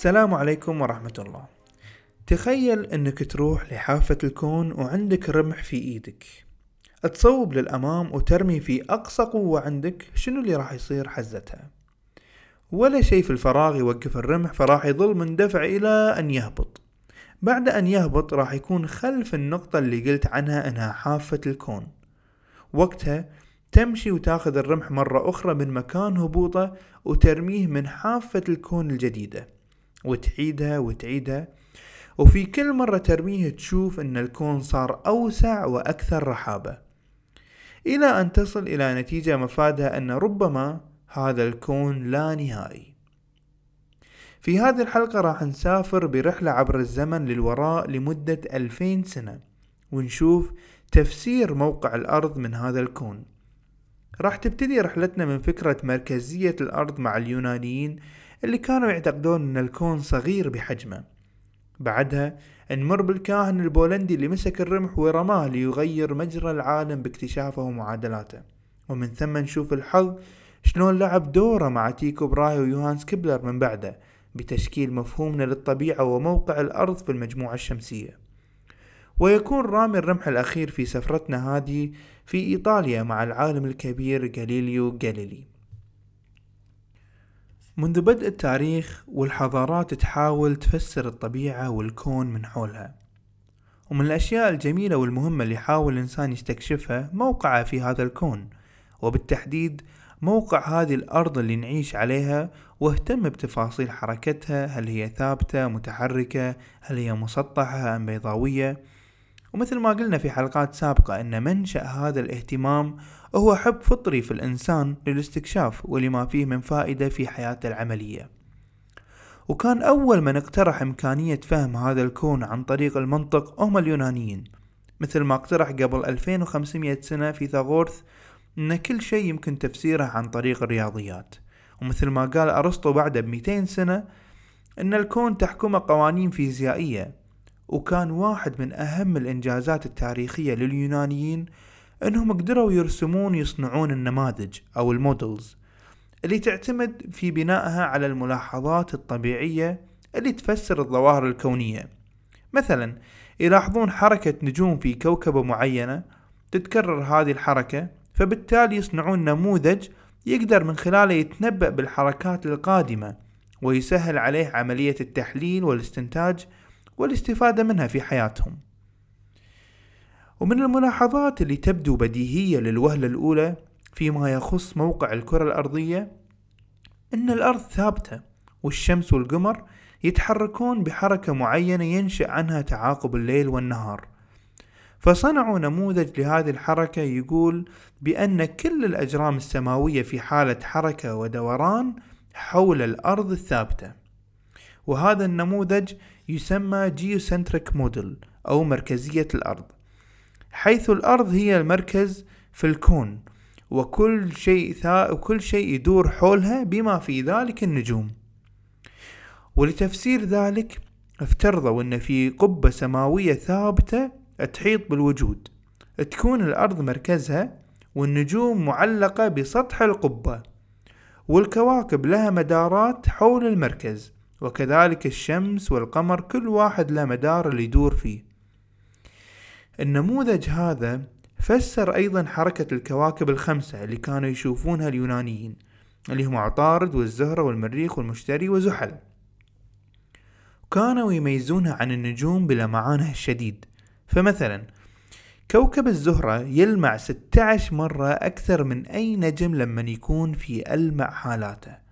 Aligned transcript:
السلام 0.00 0.34
عليكم 0.34 0.80
ورحمة 0.80 1.12
الله. 1.18 1.44
تخيل 2.26 2.86
إنك 2.86 3.30
تروح 3.32 3.72
لحافة 3.72 4.18
الكون 4.24 4.72
وعندك 4.72 5.30
رمح 5.30 5.64
في 5.64 5.76
إيدك. 5.76 6.24
تصوب 7.02 7.52
للأمام 7.52 8.14
وترمي 8.14 8.60
في 8.60 8.82
أقصى 8.90 9.22
قوة 9.22 9.60
عندك 9.60 10.06
شنو 10.14 10.40
اللي 10.40 10.56
راح 10.56 10.72
يصير 10.72 11.08
حزتها؟ 11.08 11.70
ولا 12.72 13.00
شيء 13.00 13.22
في 13.22 13.30
الفراغ 13.30 13.76
يوقف 13.76 14.16
الرمح 14.16 14.52
فراح 14.52 14.84
يظل 14.84 15.16
مندفع 15.16 15.64
إلى 15.64 16.14
أن 16.18 16.30
يهبط. 16.30 16.80
بعد 17.42 17.68
أن 17.68 17.86
يهبط 17.86 18.34
راح 18.34 18.52
يكون 18.52 18.86
خلف 18.86 19.34
النقطة 19.34 19.78
اللي 19.78 20.12
قلت 20.12 20.26
عنها 20.26 20.68
إنها 20.68 20.92
حافة 20.92 21.40
الكون. 21.46 21.86
وقتها 22.72 23.28
تمشي 23.72 24.10
وتاخذ 24.10 24.56
الرمح 24.56 24.90
مرة 24.90 25.30
أخرى 25.30 25.54
من 25.54 25.70
مكان 25.70 26.16
هبوطه 26.16 26.76
وترميه 27.04 27.66
من 27.66 27.88
حافة 27.88 28.42
الكون 28.48 28.90
الجديدة. 28.90 29.59
وتعيدها 30.04 30.78
وتعيدها. 30.78 31.48
وفي 32.18 32.46
كل 32.46 32.72
مرة 32.72 32.98
ترميه 32.98 33.48
تشوف 33.48 34.00
إن 34.00 34.16
الكون 34.16 34.60
صار 34.60 35.02
أوسع 35.06 35.64
وأكثر 35.64 36.28
رحابة. 36.28 36.78
إلى 37.86 38.06
أن 38.06 38.32
تصل 38.32 38.68
إلى 38.68 38.94
نتيجة 38.94 39.36
مفادها 39.36 39.98
إن 39.98 40.10
ربما 40.10 40.80
هذا 41.08 41.48
الكون 41.48 42.10
لا 42.10 42.34
نهائي. 42.34 42.94
في 44.40 44.60
هذه 44.60 44.82
الحلقة 44.82 45.20
راح 45.20 45.42
نسافر 45.42 46.06
برحلة 46.06 46.50
عبر 46.50 46.78
الزمن 46.78 47.24
للوراء 47.24 47.90
لمدة 47.90 48.40
ألفين 48.52 49.02
سنة 49.02 49.40
ونشوف 49.92 50.52
تفسير 50.92 51.54
موقع 51.54 51.94
الأرض 51.94 52.38
من 52.38 52.54
هذا 52.54 52.80
الكون. 52.80 53.24
راح 54.20 54.36
تبتدي 54.36 54.80
رحلتنا 54.80 55.24
من 55.24 55.38
فكرة 55.38 55.76
مركزية 55.82 56.56
الأرض 56.60 57.00
مع 57.00 57.16
اليونانيين 57.16 57.96
اللي 58.44 58.58
كانوا 58.58 58.90
يعتقدون 58.90 59.42
أن 59.42 59.64
الكون 59.64 59.98
صغير 59.98 60.48
بحجمه. 60.48 61.04
بعدها 61.80 62.38
نمر 62.70 63.02
بالكاهن 63.02 63.60
البولندي 63.60 64.14
اللي 64.14 64.28
مسك 64.28 64.60
الرمح 64.60 64.98
ورماه 64.98 65.48
ليغير 65.48 66.14
مجرى 66.14 66.50
العالم 66.50 67.02
باكتشافه 67.02 67.62
ومعادلاته. 67.62 68.42
ومن 68.88 69.06
ثم 69.06 69.36
نشوف 69.36 69.72
الحظ 69.72 70.14
شلون 70.62 70.98
لعب 70.98 71.32
دوره 71.32 71.68
مع 71.68 71.90
تيكو 71.90 72.26
براهي 72.26 72.58
ويوهانس 72.58 73.04
كيبلر 73.04 73.42
من 73.42 73.58
بعده 73.58 73.98
بتشكيل 74.34 74.92
مفهومنا 74.92 75.44
للطبيعة 75.44 76.04
وموقع 76.04 76.60
الأرض 76.60 76.96
في 76.96 77.12
المجموعة 77.12 77.54
الشمسية. 77.54 78.18
ويكون 79.18 79.64
رامي 79.64 79.98
الرمح 79.98 80.28
الأخير 80.28 80.70
في 80.70 80.84
سفرتنا 80.84 81.56
هذه 81.56 81.90
في 82.26 82.38
إيطاليا 82.38 83.02
مع 83.02 83.22
العالم 83.22 83.64
الكبير 83.64 84.32
غاليليو 84.38 84.98
غاليلي. 85.04 85.49
منذ 87.80 88.00
بدء 88.00 88.28
التاريخ 88.28 89.04
والحضارات 89.08 89.94
تحاول 89.94 90.56
تفسر 90.56 91.08
الطبيعة 91.08 91.70
والكون 91.70 92.26
من 92.26 92.46
حولها. 92.46 92.94
ومن 93.90 94.06
الأشياء 94.06 94.50
الجميلة 94.50 94.96
والمهمة 94.96 95.44
اللي 95.44 95.54
يحاول 95.54 95.92
الإنسان 95.92 96.32
يستكشفها 96.32 97.10
موقعه 97.12 97.64
في 97.64 97.80
هذا 97.80 98.02
الكون 98.02 98.50
وبالتحديد 99.02 99.82
موقع 100.22 100.80
هذه 100.80 100.94
الأرض 100.94 101.38
اللي 101.38 101.56
نعيش 101.56 101.96
عليها 101.96 102.50
واهتم 102.80 103.22
بتفاصيل 103.22 103.90
حركتها 103.90 104.66
هل 104.66 104.88
هي 104.88 105.08
ثابتة 105.08 105.68
متحركة 105.68 106.54
هل 106.80 106.96
هي 106.96 107.14
مسطحة 107.14 107.96
أم 107.96 108.06
بيضاوية. 108.06 108.82
ومثل 109.52 109.78
ما 109.78 109.90
قلنا 109.90 110.18
في 110.18 110.30
حلقات 110.30 110.74
سابقة 110.74 111.20
أن 111.20 111.42
منشأ 111.42 111.82
هذا 111.82 112.20
الاهتمام 112.20 112.96
هو 113.34 113.56
حب 113.56 113.80
فطري 113.82 114.22
في 114.22 114.30
الإنسان 114.30 114.96
للاستكشاف 115.06 115.82
ولما 115.84 116.26
فيه 116.26 116.44
من 116.44 116.60
فائدة 116.60 117.08
في 117.08 117.28
حياته 117.28 117.68
العملية. 117.68 118.30
وكان 119.48 119.82
أول 119.82 120.20
من 120.20 120.36
اقترح 120.36 120.82
إمكانية 120.82 121.40
فهم 121.40 121.76
هذا 121.76 122.02
الكون 122.02 122.44
عن 122.44 122.64
طريق 122.64 122.96
المنطق 122.96 123.62
هم 123.62 123.78
اليونانيين. 123.78 124.44
مثل 125.00 125.20
ما 125.20 125.34
اقترح 125.34 125.68
قبل 125.70 126.04
2500 126.04 127.00
سنة 127.00 127.32
فيثاغورث 127.32 128.02
أن 128.58 128.76
كل 128.76 129.00
شيء 129.00 129.24
يمكن 129.24 129.58
تفسيره 129.58 130.04
عن 130.04 130.28
طريق 130.28 130.62
الرياضيات. 130.62 131.34
ومثل 131.82 132.08
ما 132.08 132.26
قال 132.26 132.48
أرسطو 132.48 132.92
بعده 132.92 133.20
بمئتين 133.20 133.66
سنة 133.66 134.04
أن 134.78 134.94
الكون 134.94 135.38
تحكمه 135.38 135.78
قوانين 135.88 136.30
فيزيائية 136.30 137.19
وكان 137.70 138.10
واحد 138.10 138.54
من 138.58 138.72
أهم 138.72 139.16
الإنجازات 139.16 139.86
التاريخية 139.86 140.54
لليونانيين 140.54 141.46
أنهم 142.02 142.32
قدروا 142.32 142.72
يرسمون 142.72 143.34
يصنعون 143.34 143.90
النماذج 143.90 144.58
أو 144.76 144.92
المودلز 144.92 145.56
اللي 146.24 146.38
تعتمد 146.38 147.02
في 147.12 147.30
بنائها 147.30 147.84
على 147.84 148.06
الملاحظات 148.06 148.94
الطبيعية 148.94 149.80
اللي 150.16 150.32
تفسر 150.32 150.80
الظواهر 150.80 151.26
الكونية. 151.26 151.88
مثلا 152.52 152.96
يلاحظون 153.40 153.90
حركة 153.90 154.34
نجوم 154.42 154.78
في 154.78 154.94
كوكبة 154.94 155.42
معينة 155.42 156.02
تتكرر 156.52 157.02
هذه 157.02 157.30
الحركة 157.30 157.88
فبالتالي 158.14 158.76
يصنعون 158.76 159.24
نموذج 159.24 159.88
يقدر 160.26 160.64
من 160.64 160.76
خلاله 160.76 161.14
يتنبأ 161.14 161.68
بالحركات 161.68 162.46
القادمة 162.46 163.16
ويسهل 163.62 164.18
عليه 164.18 164.50
عملية 164.54 164.96
التحليل 165.00 165.64
والاستنتاج 165.64 166.46
والاستفادة 167.00 167.62
منها 167.62 167.86
في 167.86 168.00
حياتهم. 168.00 168.58
ومن 170.40 170.62
الملاحظات 170.62 171.42
اللي 171.42 171.56
تبدو 171.56 171.96
بديهية 171.96 172.58
للوهلة 172.58 173.06
الأولى 173.06 173.56
فيما 173.94 174.32
يخص 174.32 174.76
موقع 174.76 175.12
الكرة 175.12 175.44
الأرضية 175.44 176.12
أن 177.14 177.30
الأرض 177.30 177.60
ثابتة 177.60 178.20
والشمس 178.62 179.12
والقمر 179.12 179.64
يتحركون 180.04 180.82
بحركة 180.82 181.32
معينة 181.32 181.84
ينشأ 181.84 182.30
عنها 182.30 182.60
تعاقب 182.60 183.16
الليل 183.16 183.48
والنهار. 183.48 184.08
فصنعوا 184.98 185.58
نموذج 185.58 186.20
لهذه 186.20 186.50
الحركة 186.50 187.02
يقول 187.02 187.68
بأن 188.00 188.44
كل 188.44 188.84
الأجرام 188.84 189.36
السماوية 189.36 190.02
في 190.02 190.20
حالة 190.20 190.56
حركة 190.62 191.14
ودوران 191.14 191.94
حول 192.34 192.82
الأرض 192.82 193.30
الثابتة 193.30 193.92
وهذا 194.86 195.24
النموذج 195.24 195.94
يسمى 196.34 196.90
جيوسنتريك 196.90 197.76
موديل 197.76 198.16
أو 198.48 198.64
مركزية 198.64 199.28
الأرض 199.34 199.64
حيث 200.52 200.90
الأرض 200.90 201.28
هي 201.34 201.56
المركز 201.60 202.24
في 202.52 202.66
الكون 202.66 203.20
وكل 203.70 204.32
شيء 204.36 204.72
ثا 204.72 205.10
وكل 205.10 205.40
شيء 205.40 205.68
يدور 205.68 206.10
حولها 206.10 206.62
بما 206.62 206.98
في 206.98 207.22
ذلك 207.22 207.64
النجوم. 207.64 208.10
ولتفسير 209.56 210.24
ذلك 210.24 210.80
افترضوا 211.20 211.82
أن 211.82 211.98
في 211.98 212.28
قبة 212.28 212.70
سماوية 212.70 213.34
ثابتة 213.34 214.10
تحيط 214.52 214.90
بالوجود 214.90 215.48
تكون 216.10 216.40
الأرض 216.40 216.80
مركزها 216.80 217.58
والنجوم 217.94 218.64
معلقة 218.64 219.28
بسطح 219.28 219.82
القبة 219.82 220.42
والكواكب 221.28 222.06
لها 222.06 222.30
مدارات 222.30 223.08
حول 223.08 223.46
المركز. 223.46 224.12
وكذلك 224.40 225.06
الشمس 225.06 225.72
والقمر 225.72 226.20
كل 226.20 226.48
واحد 226.48 226.90
له 226.90 227.04
مدار 227.04 227.48
اللي 227.48 227.64
يدور 227.64 227.94
فيه. 227.94 228.24
النموذج 229.80 230.48
هذا 230.48 231.02
فسر 231.38 231.94
أيضا 231.94 232.24
حركة 232.24 232.74
الكواكب 232.74 233.30
الخمسة 233.30 233.84
اللي 233.84 233.96
كانوا 233.96 234.28
يشوفونها 234.28 234.88
اليونانيين 234.88 235.56
اللي 236.10 236.24
هم 236.24 236.36
عطارد 236.36 236.94
والزهرة 236.94 237.42
والمريخ 237.42 237.98
والمشتري 237.98 238.48
وزحل. 238.48 238.94
كانوا 240.70 241.12
يميزونها 241.12 241.76
عن 241.80 241.92
النجوم 241.92 242.46
بلمعانها 242.46 243.10
الشديد 243.10 243.64
فمثلا 244.06 244.62
كوكب 245.50 245.86
الزهرة 245.86 246.40
يلمع 246.40 246.96
16 246.96 247.74
مرة 247.74 248.08
أكثر 248.08 248.64
من 248.64 248.86
أي 248.86 249.16
نجم 249.16 249.54
لما 249.54 249.82
يكون 249.82 250.32
في 250.32 250.74
ألمع 250.74 251.10
حالاته. 251.10 251.89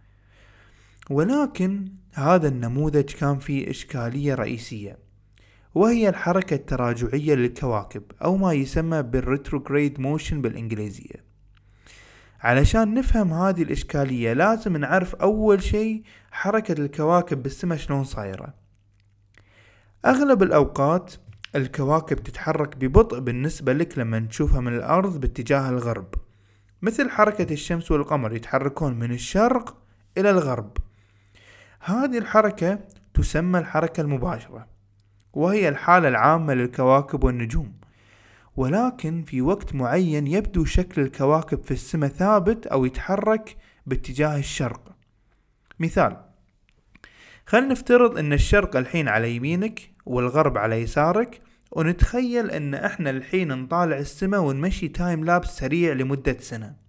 ولكن 1.11 1.89
هذا 2.13 2.49
النموذج 2.49 3.13
كان 3.13 3.39
فيه 3.39 3.71
إشكالية 3.71 4.35
رئيسية 4.35 4.99
وهي 5.75 6.09
الحركة 6.09 6.55
التراجعية 6.55 7.35
للكواكب 7.35 8.03
أو 8.25 8.37
ما 8.37 8.53
يسمى 8.53 9.03
بال 9.03 9.19
retrograde 9.19 10.01
motion 10.01 10.43
بالإنجليزية. 10.43 11.25
علشان 12.41 12.95
نفهم 12.95 13.33
هذه 13.33 13.63
الإشكالية 13.63 14.33
لازم 14.33 14.77
نعرف 14.77 15.15
أول 15.15 15.63
شي 15.63 16.03
حركة 16.31 16.73
الكواكب 16.73 17.43
بالسماء 17.43 17.79
شلون 17.79 18.05
صايرة. 18.05 18.55
أغلب 20.07 20.43
الأوقات 20.43 21.15
الكواكب 21.57 22.17
تتحرك 22.17 22.77
ببطء 22.77 23.19
بالنسبة 23.19 23.73
لك 23.73 23.99
لما 23.99 24.21
تشوفها 24.21 24.61
من 24.61 24.77
الأرض 24.77 25.21
باتجاه 25.21 25.69
الغرب 25.71 26.15
مثل 26.83 27.11
حركة 27.11 27.53
الشمس 27.53 27.91
والقمر 27.91 28.33
يتحركون 28.33 28.99
من 28.99 29.13
الشرق 29.13 29.77
إلى 30.19 30.31
الغرب. 30.31 30.77
هذه 31.81 32.19
الحركة 32.19 32.79
تسمى 33.15 33.59
الحركة 33.59 34.01
المباشرة 34.01 34.67
وهي 35.33 35.69
الحالة 35.69 36.09
العامة 36.09 36.55
للكواكب 36.55 37.25
والنجوم. 37.25 37.73
ولكن 38.57 39.23
في 39.23 39.43
وقت 39.43 39.75
معين 39.75 40.27
يبدو 40.27 40.65
شكل 40.65 41.03
الكواكب 41.03 41.65
في 41.65 41.71
السماء 41.71 42.11
ثابت 42.11 42.67
أو 42.67 42.85
يتحرك 42.85 43.57
باتجاه 43.87 44.39
الشرق. 44.39 44.97
مثال 45.79 46.17
خلينا 47.47 47.67
نفترض 47.67 48.19
إن 48.19 48.33
الشرق 48.33 48.77
الحين 48.77 49.09
على 49.09 49.37
يمينك 49.37 49.81
والغرب 50.07 50.59
على 50.59 50.83
يسارك 50.83 51.41
ونتخيل 51.73 52.51
إن 52.51 52.75
إحنا 52.75 53.11
الحين 53.11 53.49
نطالع 53.59 53.99
السماء 53.99 54.41
ونمشي 54.41 54.89
تايم 54.89 55.25
لابس 55.25 55.49
سريع 55.49 55.93
لمدة 55.93 56.37
سنة. 56.41 56.88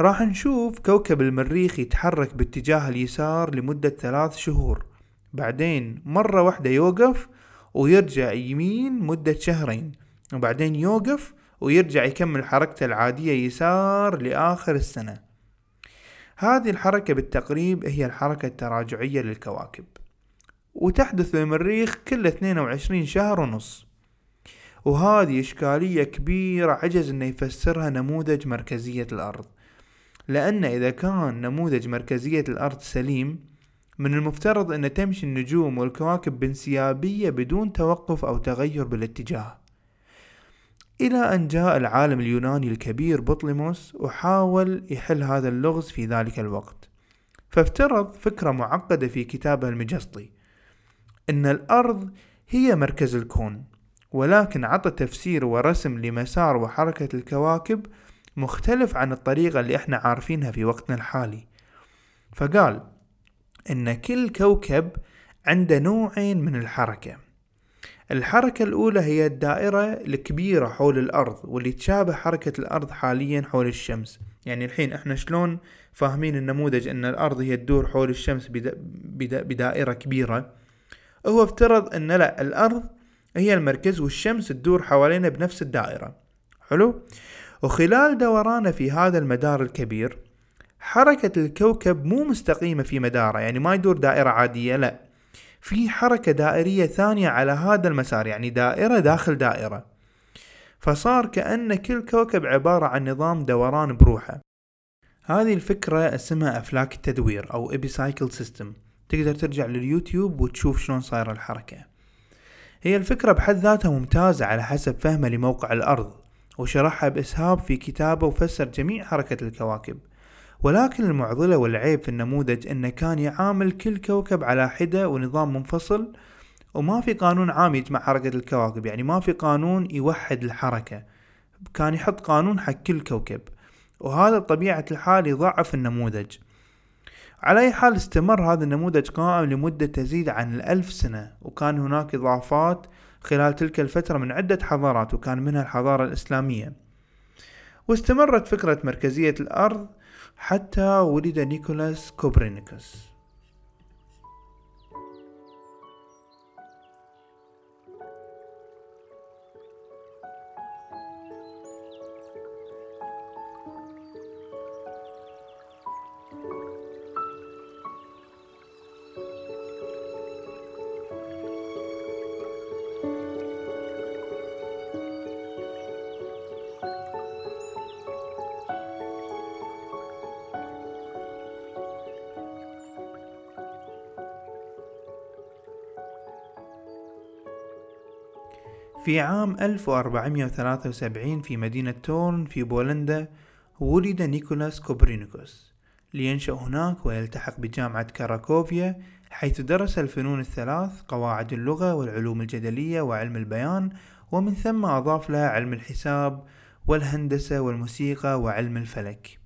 راح 0.00 0.22
نشوف 0.22 0.78
كوكب 0.78 1.20
المريخ 1.20 1.78
يتحرك 1.78 2.34
باتجاه 2.34 2.88
اليسار 2.88 3.54
لمدة 3.54 3.88
ثلاث 3.88 4.36
شهور. 4.36 4.86
بعدين 5.32 6.02
مرة 6.04 6.42
واحدة 6.42 6.70
يوقف 6.70 7.28
ويرجع 7.74 8.32
يمين 8.32 9.02
مدة 9.02 9.34
شهرين. 9.38 9.92
وبعدين 10.34 10.74
يوقف 10.74 11.34
ويرجع 11.60 12.04
يكمل 12.04 12.44
حركته 12.44 12.86
العادية 12.86 13.46
يسار 13.46 14.22
لآخر 14.22 14.74
السنة. 14.74 15.20
هذه 16.36 16.70
الحركة 16.70 17.14
بالتقريب 17.14 17.84
هي 17.84 18.06
الحركة 18.06 18.46
التراجعية 18.46 19.20
للكواكب. 19.22 19.84
وتحدث 20.74 21.34
للمريخ 21.34 21.98
كل 22.08 22.26
22 22.26 23.06
شهر 23.06 23.40
ونص. 23.40 23.86
وهذه 24.84 25.40
إشكالية 25.40 26.02
كبيرة 26.02 26.72
عجز 26.72 27.10
إنه 27.10 27.24
يفسرها 27.24 27.90
نموذج 27.90 28.46
مركزية 28.46 29.06
الأرض. 29.12 29.46
لأن 30.30 30.64
إذا 30.64 30.90
كان 30.90 31.40
نموذج 31.40 31.88
مركزية 31.88 32.44
الأرض 32.48 32.80
سليم 32.80 33.44
من 33.98 34.14
المفترض 34.14 34.72
أن 34.72 34.94
تمشي 34.94 35.26
النجوم 35.26 35.78
والكواكب 35.78 36.40
بانسيابية 36.40 37.30
بدون 37.30 37.72
توقف 37.72 38.24
أو 38.24 38.38
تغير 38.38 38.84
بالاتجاه. 38.84 39.58
إلى 41.00 41.34
أن 41.34 41.48
جاء 41.48 41.76
العالم 41.76 42.20
اليوناني 42.20 42.68
الكبير 42.68 43.20
بطليموس 43.20 43.94
وحاول 43.94 44.86
يحل 44.90 45.22
هذا 45.22 45.48
اللغز 45.48 45.88
في 45.88 46.06
ذلك 46.06 46.38
الوقت. 46.38 46.88
فافترض 47.48 48.14
فكرة 48.14 48.50
معقدة 48.50 49.08
في 49.08 49.24
كتابه 49.24 49.68
المجسطي 49.68 50.30
أن 51.30 51.46
الأرض 51.46 52.10
هي 52.48 52.76
مركز 52.76 53.14
الكون 53.14 53.64
ولكن 54.12 54.64
عطى 54.64 54.90
تفسير 54.90 55.44
ورسم 55.44 55.98
لمسار 55.98 56.56
وحركة 56.56 57.16
الكواكب 57.16 57.86
مختلف 58.36 58.96
عن 58.96 59.12
الطريقة 59.12 59.60
اللي 59.60 59.76
إحنا 59.76 59.96
عارفينها 59.96 60.50
في 60.50 60.64
وقتنا 60.64 60.96
الحالي. 60.96 61.46
فقال 62.32 62.80
إن 63.70 63.94
كل 63.94 64.28
كوكب 64.28 64.90
عنده 65.46 65.78
نوعين 65.78 66.40
من 66.40 66.56
الحركة. 66.56 67.16
الحركة 68.10 68.62
الأولى 68.62 69.00
هي 69.00 69.26
الدائرة 69.26 69.84
الكبيرة 69.84 70.68
حول 70.68 70.98
الأرض 70.98 71.40
واللي 71.44 71.72
تشابه 71.72 72.12
حركة 72.12 72.60
الأرض 72.60 72.90
حاليا 72.90 73.42
حول 73.42 73.66
الشمس. 73.66 74.20
يعني 74.46 74.64
الحين 74.64 74.92
إحنا 74.92 75.14
شلون 75.14 75.58
فاهمين 75.92 76.36
النموذج 76.36 76.88
إن 76.88 77.04
الأرض 77.04 77.40
هي 77.40 77.56
تدور 77.56 77.86
حول 77.86 78.10
الشمس 78.10 78.48
بدائرة 78.50 79.92
كبيرة؟ 79.92 80.52
هو 81.26 81.42
افترض 81.44 81.94
إن 81.94 82.12
لا 82.12 82.40
الأرض 82.40 82.84
هي 83.36 83.54
المركز 83.54 84.00
والشمس 84.00 84.48
تدور 84.48 84.82
حوالينا 84.82 85.28
بنفس 85.28 85.62
الدائرة. 85.62 86.16
حلو؟ 86.68 87.02
وخلال 87.62 88.18
دورانه 88.18 88.70
في 88.70 88.90
هذا 88.90 89.18
المدار 89.18 89.62
الكبير 89.62 90.18
حركة 90.80 91.40
الكوكب 91.40 92.04
مو 92.04 92.24
مستقيمة 92.24 92.82
في 92.82 93.00
مداره 93.00 93.38
يعني 93.38 93.58
ما 93.58 93.74
يدور 93.74 93.98
دائرة 93.98 94.30
عادية 94.30 94.76
لا. 94.76 95.00
في 95.60 95.88
حركة 95.88 96.32
دائرية 96.32 96.86
ثانية 96.86 97.28
على 97.28 97.52
هذا 97.52 97.88
المسار 97.88 98.26
يعني 98.26 98.50
دائرة 98.50 98.98
داخل 98.98 99.34
دائرة. 99.34 99.86
فصار 100.78 101.26
كأن 101.26 101.74
كل 101.74 102.04
كوكب 102.04 102.46
عبارة 102.46 102.86
عن 102.86 103.08
نظام 103.08 103.44
دوران 103.44 103.96
بروحه. 103.96 104.40
هذه 105.24 105.54
الفكرة 105.54 106.14
اسمها 106.14 106.58
أفلاك 106.58 106.94
التدوير 106.94 107.54
أو 107.54 107.72
epicycle 107.72 108.32
system 108.32 108.72
تقدر 109.08 109.34
ترجع 109.34 109.66
لليوتيوب 109.66 110.40
وتشوف 110.40 110.78
شلون 110.78 111.00
صايرة 111.00 111.32
الحركة. 111.32 111.76
هي 112.82 112.96
الفكرة 112.96 113.32
بحد 113.32 113.56
ذاتها 113.56 113.90
ممتازة 113.90 114.46
على 114.46 114.62
حسب 114.62 115.00
فهمه 115.00 115.28
لموقع 115.28 115.72
الأرض. 115.72 116.19
وشرحها 116.60 117.08
بإسهاب 117.08 117.58
في 117.58 117.76
كتابه 117.76 118.26
وفسر 118.26 118.64
جميع 118.64 119.04
حركة 119.04 119.44
الكواكب. 119.44 119.98
ولكن 120.62 121.04
المعضلة 121.04 121.56
والعيب 121.56 122.02
في 122.02 122.08
النموذج 122.08 122.68
إنه 122.68 122.88
كان 122.88 123.18
يعامل 123.18 123.72
كل 123.72 123.96
كوكب 123.96 124.44
على 124.44 124.70
حدة 124.70 125.08
ونظام 125.08 125.52
منفصل 125.52 126.12
وما 126.74 127.00
في 127.00 127.12
قانون 127.12 127.50
عام 127.50 127.74
يجمع 127.74 128.00
حركة 128.00 128.28
الكواكب. 128.28 128.86
يعني 128.86 129.02
ما 129.02 129.20
في 129.20 129.32
قانون 129.32 129.90
يوحد 129.90 130.44
الحركة. 130.44 131.02
كان 131.74 131.94
يحط 131.94 132.20
قانون 132.20 132.60
حق 132.60 132.72
كل 132.72 133.00
كوكب. 133.00 133.40
وهذا 134.00 134.38
بطبيعة 134.38 134.84
الحال 134.90 135.26
يضعف 135.26 135.74
النموذج. 135.74 136.36
على 137.42 137.60
أي 137.60 137.72
حال 137.72 137.96
استمر 137.96 138.52
هذا 138.52 138.64
النموذج 138.64 139.08
قائم 139.08 139.50
لمدة 139.50 139.86
تزيد 139.86 140.28
عن 140.28 140.54
الألف 140.54 140.92
سنة 140.92 141.32
وكان 141.42 141.78
هناك 141.78 142.14
إضافات 142.14 142.86
خلال 143.20 143.56
تلك 143.56 143.80
الفترة 143.80 144.18
من 144.18 144.32
عدة 144.32 144.58
حضارات 144.62 145.14
وكان 145.14 145.38
منها 145.42 145.62
الحضارة 145.62 146.04
الإسلامية. 146.04 146.72
واستمرت 147.88 148.46
فكرة 148.46 148.80
مركزية 148.84 149.34
الأرض 149.40 149.88
حتى 150.36 150.98
ولد 150.98 151.38
نيكولاس 151.38 152.10
كوبرنيكوس. 152.10 153.09
في 189.10 189.20
عام 189.20 189.56
1473 189.60 191.42
في 191.42 191.56
مدينة 191.56 191.94
تورن 192.02 192.44
في 192.44 192.62
بولندا 192.62 193.28
ولد 193.80 194.22
نيكولاس 194.22 194.80
كوبرنيكوس 194.80 195.72
لينشأ 196.14 196.52
هناك 196.52 197.06
ويلتحق 197.06 197.60
بجامعة 197.60 198.02
كراكوفيا 198.02 199.02
حيث 199.30 199.60
درس 199.60 199.98
الفنون 199.98 200.40
الثلاث 200.40 201.02
قواعد 201.08 201.52
اللغة 201.52 201.94
والعلوم 201.94 202.40
الجدلية 202.40 203.00
وعلم 203.00 203.36
البيان 203.36 203.90
ومن 204.32 204.54
ثم 204.54 204.84
أضاف 204.84 205.30
لها 205.30 205.48
علم 205.48 205.72
الحساب 205.72 206.44
والهندسة 206.88 207.60
والموسيقى 207.60 208.40
وعلم 208.40 208.76
الفلك. 208.76 209.38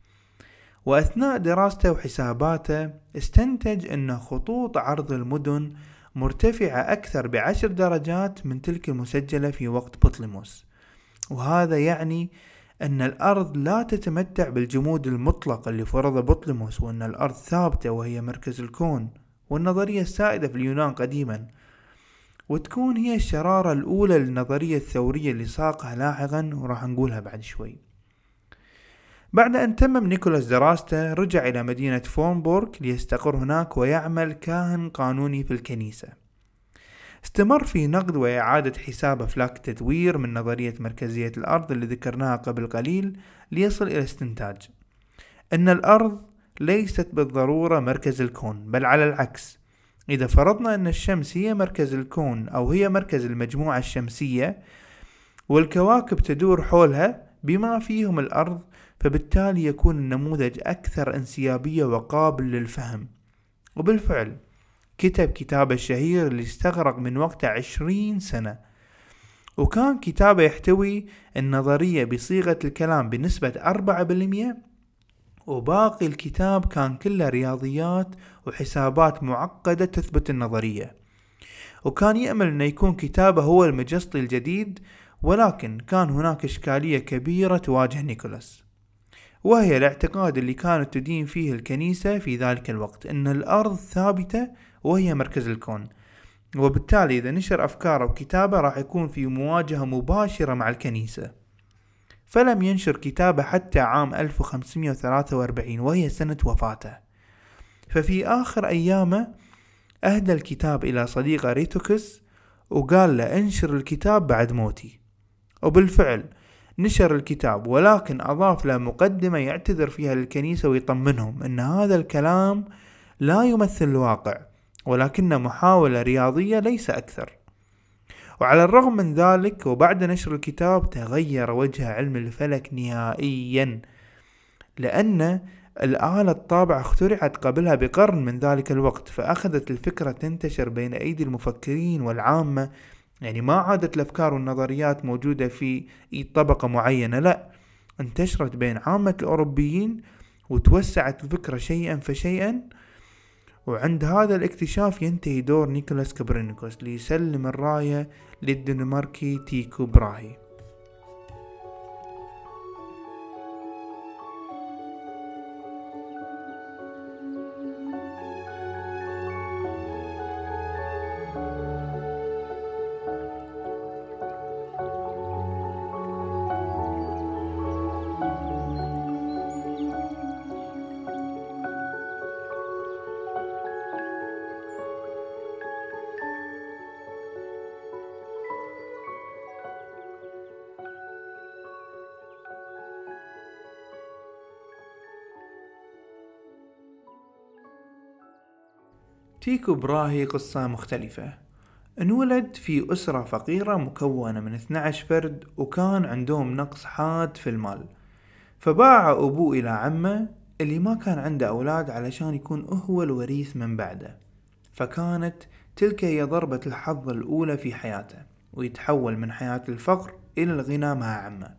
وأثناء 0.87 1.37
دراسته 1.37 1.93
وحساباته 1.93 2.91
استنتج 3.17 3.93
أن 3.93 4.17
خطوط 4.19 4.77
عرض 4.77 5.13
المدن 5.13 5.73
مرتفعة 6.15 6.93
أكثر 6.93 7.27
بعشر 7.27 7.69
درجات 7.69 8.47
من 8.47 8.63
تلك 8.63 8.89
المسجلة 8.89 9.51
في 9.51 9.69
وقت 9.69 10.07
بطليموس 10.07 10.65
وهذا 11.31 11.79
يعني 11.79 12.31
أن 12.83 13.03
الأرض 13.03 13.57
لا 13.57 13.83
تتمتع 13.83 14.49
بالجمود 14.49 15.07
المطلق 15.07 15.69
اللي 15.69 15.85
فرضه 15.85 16.21
بطليموس 16.21 16.81
وأن 16.81 17.03
الأرض 17.03 17.35
ثابتة 17.35 17.91
وهي 17.91 18.21
مركز 18.21 18.61
الكون 18.61 19.11
والنظرية 19.51 20.01
السائدة 20.01 20.49
في 20.49 20.55
اليونان 20.55 20.93
قديما. 20.93 21.47
وتكون 22.49 22.97
هي 22.97 23.15
الشرارة 23.15 23.73
الأولى 23.73 24.19
للنظرية 24.19 24.77
الثورية 24.77 25.31
اللي 25.31 25.45
ساقها 25.45 25.97
لاحقا 25.97 26.51
وراح 26.55 26.85
نقولها 26.85 27.21
بعد 27.21 27.43
شوي. 27.43 27.79
بعد 29.35 29.57
أن 29.57 29.77
تمم 29.77 30.07
نيكولاس 30.07 30.45
دراسته 30.47 31.13
رجع 31.13 31.49
إلى 31.49 31.63
مدينة 31.63 31.99
فورنبورغ 31.99 32.69
ليستقر 32.81 33.37
هناك 33.37 33.77
ويعمل 33.77 34.33
كاهن 34.33 34.89
قانوني 34.89 35.45
في 35.45 35.51
الكنيسة. 35.51 36.09
استمر 37.25 37.65
في 37.65 37.87
نقد 37.87 38.17
وإعادة 38.17 38.79
حساب 38.79 39.23
أفلاك 39.23 39.57
التدوير 39.57 40.19
من 40.19 40.35
نظرية 40.35 40.75
مركزية 40.81 41.33
الأرض 41.37 41.73
اللي 41.73 41.87
ذكرناها 41.87 42.37
قبل 42.37 42.67
قليل 42.67 43.19
ليصل 43.53 43.87
إلى 43.87 44.03
استنتاج. 44.03 44.57
أن 45.53 45.69
الأرض 45.69 46.23
ليست 46.61 47.09
بالضرورة 47.13 47.81
مركز 47.81 48.21
الكون 48.23 48.71
بل 48.71 48.85
على 48.85 49.05
العكس. 49.05 49.59
إذا 50.11 50.27
فرضنا 50.27 50.75
أن 50.75 50.87
الشمس 50.87 51.37
هي 51.37 51.55
مركز 51.55 51.95
الكون 51.95 52.49
أو 52.49 52.71
هي 52.71 52.89
مركز 52.89 53.25
المجموعة 53.25 53.79
الشمسية 53.79 54.59
والكواكب 55.49 56.17
تدور 56.17 56.63
حولها 56.63 57.24
بما 57.45 57.79
فيهم 57.79 58.19
الأرض 58.19 58.61
فبالتالي 59.01 59.65
يكون 59.65 59.99
النموذج 59.99 60.59
أكثر 60.63 61.17
انسيابية 61.17 61.85
وقابل 61.85 62.45
للفهم. 62.45 63.09
وبالفعل 63.77 64.37
كتب 64.99 65.29
كتابه 65.29 65.75
الشهير 65.75 66.27
اللي 66.27 66.43
استغرق 66.43 66.99
من 66.99 67.17
وقته 67.17 67.49
عشرين 67.49 68.21
سنة. 68.21 68.59
وكان 69.57 69.99
كتابه 69.99 70.43
يحتوي 70.43 71.07
النظرية 71.37 72.05
بصيغة 72.05 72.59
الكلام 72.65 73.11
بنسبة 73.11 73.49
أربعة 73.49 74.03
بالمية 74.03 74.59
وباقي 75.47 76.07
الكتاب 76.07 76.65
كان 76.65 76.97
كله 76.97 77.29
رياضيات 77.29 78.09
وحسابات 78.47 79.23
معقدة 79.23 79.85
تثبت 79.85 80.31
النظرية. 80.31 80.97
وكان 81.85 82.17
يأمل 82.17 82.47
أن 82.47 82.61
يكون 82.61 82.93
كتابه 82.93 83.43
هو 83.43 83.65
المجسطي 83.65 84.21
الجديد 84.21 84.79
ولكن 85.25 85.79
كان 85.79 86.11
هناك 86.11 86.45
إشكالية 86.45 86.99
كبيرة 86.99 87.57
تواجه 87.57 88.03
نيكولاس 88.03 88.65
وهي 89.45 89.77
الاعتقاد 89.77 90.39
اللي 90.39 90.55
كانت 90.55 90.95
تدين 90.95 91.27
فيه 91.27 91.53
الكنيسة 91.53 92.19
في 92.19 92.37
ذلك 92.37 92.71
الوقت 92.71 93.07
أن 93.07 93.29
الأرض 93.29 93.77
ثابتة 93.77 94.49
وهي 94.85 95.15
مركز 95.15 95.49
الكون 95.49 95.89
وبالتالي 96.57 97.19
إذا 97.19 97.31
نشر 97.31 97.65
أفكاره 97.65 98.05
وكتابه 98.05 98.61
راح 98.61 98.79
يكون 98.79 99.09
في 99.09 99.27
مواجهة 99.27 99.85
مباشرة 99.85 100.55
مع 100.55 100.69
الكنيسة. 100.69 101.31
فلم 102.27 102.63
ينشر 102.63 102.97
كتابه 102.97 103.43
حتى 103.43 103.81
عام 103.81 104.15
1543 104.15 105.81
وهي 105.81 106.09
سنة 106.09 106.37
وفاته. 106.45 106.97
ففي 107.89 108.27
آخر 108.27 108.67
أيامه 108.67 109.29
أهدى 110.05 110.33
الكتاب 110.33 110.85
إلى 110.85 111.07
صديقه 111.07 111.53
ريتوكس 111.53 112.23
وقال 112.71 113.17
له 113.17 113.39
انشر 113.39 113.77
الكتاب 113.77 114.27
بعد 114.27 114.53
موتي. 114.53 115.04
وبالفعل 115.65 116.25
نشر 116.79 117.15
الكتاب 117.15 117.67
ولكن 117.67 118.21
أضاف 118.21 118.65
له 118.65 118.79
مقدمة 118.79 119.39
يعتذر 119.39 119.91
فيها 119.91 120.15
للكنيسة 120.15 120.69
ويطمنهم 120.69 121.43
أن 121.43 121.61
هذا 121.61 121.97
الكلام 121.97 122.65
لا 123.21 123.43
يمثل 123.45 123.85
الواقع 123.89 124.41
ولكنه 124.87 125.39
محاولة 125.39 126.03
رياضية 126.03 126.59
ليس 126.59 126.91
أكثر. 126.91 127.33
وعلى 128.41 128.65
الرغم 128.65 128.97
من 128.97 129.15
ذلك 129.15 129.67
وبعد 129.67 130.05
نشر 130.05 130.35
الكتاب 130.35 130.91
تغير 130.91 131.51
وجه 131.51 131.93
علم 131.93 132.17
الفلك 132.17 132.69
نهائيا 132.73 133.81
لأن 134.79 135.41
الآلة 135.83 136.31
الطابعة 136.31 136.81
اخترعت 136.81 137.37
قبلها 137.37 137.75
بقرن 137.75 138.25
من 138.25 138.39
ذلك 138.39 138.73
الوقت 138.73 139.09
فأخذت 139.09 139.71
الفكرة 139.71 140.11
تنتشر 140.11 140.69
بين 140.69 140.95
أيدي 140.95 141.23
المفكرين 141.23 142.01
والعامة 142.01 142.71
يعني 143.21 143.41
ما 143.41 143.55
عادت 143.55 143.97
الأفكار 143.97 144.35
والنظريات 144.35 145.05
موجودة 145.05 145.49
في 145.49 145.85
طبقة 146.35 146.69
معينة 146.69 147.19
لا. 147.19 147.51
انتشرت 148.01 148.57
بين 148.57 148.79
عامة 148.87 149.17
الأوروبيين 149.23 150.03
وتوسعت 150.51 151.25
الفكرة 151.25 151.57
شيئا 151.57 151.97
فشيئا. 151.97 152.63
وعند 153.67 154.05
هذا 154.05 154.37
الاكتشاف 154.37 155.03
ينتهي 155.03 155.41
دور 155.41 155.69
نيكولاس 155.69 156.15
كوبرنيكوس 156.15 156.83
ليسلم 156.83 157.47
الراية 157.47 158.09
للدنماركي 158.43 159.39
تيكو 159.39 159.87
براهي. 159.87 160.44
تيكو 199.45 199.75
براهي 199.75 200.25
قصة 200.25 200.67
مختلفة. 200.67 201.33
انولد 202.01 202.57
في 202.57 202.93
أسرة 202.93 203.25
فقيرة 203.25 203.77
مكونة 203.77 204.41
من 204.41 204.55
12 204.55 205.07
فرد 205.07 205.45
وكان 205.57 206.05
عندهم 206.05 206.57
نقص 206.57 206.85
حاد 206.85 207.37
في 207.37 207.51
المال. 207.51 207.87
فباع 208.59 209.11
أبوه 209.13 209.59
إلى 209.59 209.71
عمه 209.71 210.29
اللي 210.61 210.79
ما 210.79 210.95
كان 210.95 211.19
عنده 211.19 211.49
أولاد 211.49 211.91
علشان 211.91 212.35
يكون 212.35 212.65
هو 212.65 213.03
الوريث 213.03 213.57
من 213.57 213.77
بعده. 213.77 214.17
فكانت 214.73 215.37
تلك 215.77 216.05
هي 216.05 216.23
ضربة 216.23 216.61
الحظ 216.67 217.09
الأولى 217.09 217.57
في 217.57 217.75
حياته 217.75 218.19
ويتحول 218.53 219.17
من 219.17 219.33
حياة 219.33 219.63
الفقر 219.69 220.13
إلى 220.39 220.53
الغنى 220.53 220.95
مع 220.95 221.07
عمه. 221.07 221.55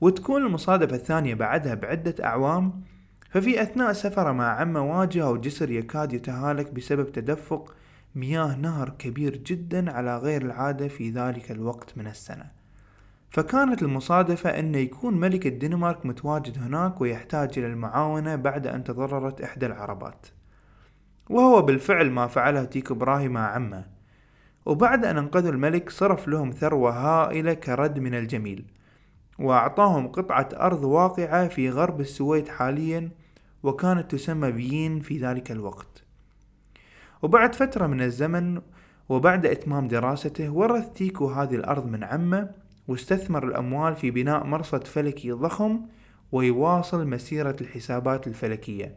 وتكون 0.00 0.42
المصادفة 0.46 0.96
الثانية 0.96 1.34
بعدها 1.34 1.74
بعدة 1.74 2.24
أعوام 2.24 2.82
ففي 3.36 3.62
أثناء 3.62 3.92
سفره 3.92 4.32
مع 4.32 4.60
عمه 4.60 4.98
واجهه 4.98 5.36
جسر 5.36 5.70
يكاد 5.70 6.12
يتهالك 6.12 6.72
بسبب 6.72 7.12
تدفق 7.12 7.74
مياه 8.14 8.56
نهر 8.56 8.88
كبير 8.98 9.36
جدا 9.36 9.92
على 9.92 10.18
غير 10.18 10.42
العادة 10.42 10.88
في 10.88 11.10
ذلك 11.10 11.50
الوقت 11.50 11.98
من 11.98 12.06
السنة. 12.06 12.46
فكانت 13.30 13.82
المصادفة 13.82 14.50
أن 14.50 14.74
يكون 14.74 15.20
ملك 15.20 15.46
الدنمارك 15.46 16.06
متواجد 16.06 16.58
هناك 16.58 17.00
ويحتاج 17.00 17.58
إلى 17.58 17.66
المعاونة 17.66 18.36
بعد 18.36 18.66
أن 18.66 18.84
تضررت 18.84 19.40
إحدى 19.40 19.66
العربات. 19.66 20.26
وهو 21.30 21.62
بالفعل 21.62 22.10
ما 22.10 22.26
فعله 22.26 22.64
تيكو 22.64 22.94
براهي 22.94 23.28
مع 23.28 23.46
عمه. 23.46 23.84
وبعد 24.66 25.04
أن 25.04 25.18
أنقذوا 25.18 25.52
الملك 25.52 25.90
صرف 25.90 26.28
لهم 26.28 26.50
ثروة 26.50 26.90
هائلة 26.90 27.54
كرد 27.54 27.98
من 27.98 28.14
الجميل 28.14 28.64
وأعطاهم 29.38 30.08
قطعة 30.08 30.48
أرض 30.54 30.84
واقعة 30.84 31.48
في 31.48 31.70
غرب 31.70 32.00
السويد 32.00 32.48
حاليا 32.48 33.10
وكانت 33.66 34.10
تسمى 34.10 34.50
بيين 34.52 35.00
في 35.00 35.18
ذلك 35.18 35.50
الوقت. 35.52 36.04
وبعد 37.22 37.54
فترة 37.54 37.86
من 37.86 38.02
الزمن 38.02 38.60
وبعد 39.08 39.46
إتمام 39.46 39.88
دراسته 39.88 40.50
ورث 40.50 40.92
تيكو 40.92 41.26
هذه 41.30 41.54
الأرض 41.54 41.86
من 41.86 42.04
عمه 42.04 42.50
واستثمر 42.88 43.44
الأموال 43.44 43.96
في 43.96 44.10
بناء 44.10 44.44
مرصد 44.44 44.86
فلكي 44.86 45.32
ضخم 45.32 45.80
ويواصل 46.32 47.06
مسيرة 47.06 47.56
الحسابات 47.60 48.26
الفلكية. 48.26 48.96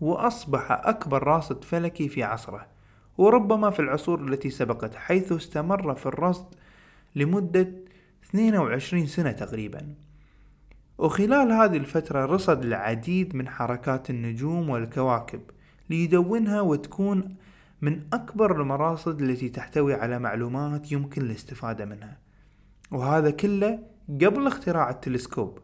وأصبح 0.00 0.72
أكبر 0.72 1.22
راصد 1.22 1.64
فلكي 1.64 2.08
في 2.08 2.22
عصره 2.22 2.66
وربما 3.18 3.70
في 3.70 3.80
العصور 3.80 4.20
التي 4.20 4.50
سبقت 4.50 4.94
حيث 4.94 5.32
استمر 5.32 5.94
في 5.94 6.06
الرصد 6.06 6.46
لمدة 7.14 7.72
22 8.30 9.06
سنة 9.06 9.32
تقريبا. 9.32 10.05
وخلال 10.98 11.52
هذه 11.52 11.76
الفترة 11.76 12.24
رصد 12.26 12.64
العديد 12.64 13.36
من 13.36 13.48
حركات 13.48 14.10
النجوم 14.10 14.70
والكواكب 14.70 15.40
ليدونها 15.90 16.60
وتكون 16.60 17.36
من 17.82 18.02
أكبر 18.12 18.60
المراصد 18.60 19.22
التي 19.22 19.48
تحتوي 19.48 19.94
على 19.94 20.18
معلومات 20.18 20.92
يمكن 20.92 21.22
الاستفادة 21.22 21.84
منها. 21.84 22.18
وهذا 22.90 23.30
كله 23.30 23.78
قبل 24.08 24.46
اختراع 24.46 24.90
التلسكوب. 24.90 25.58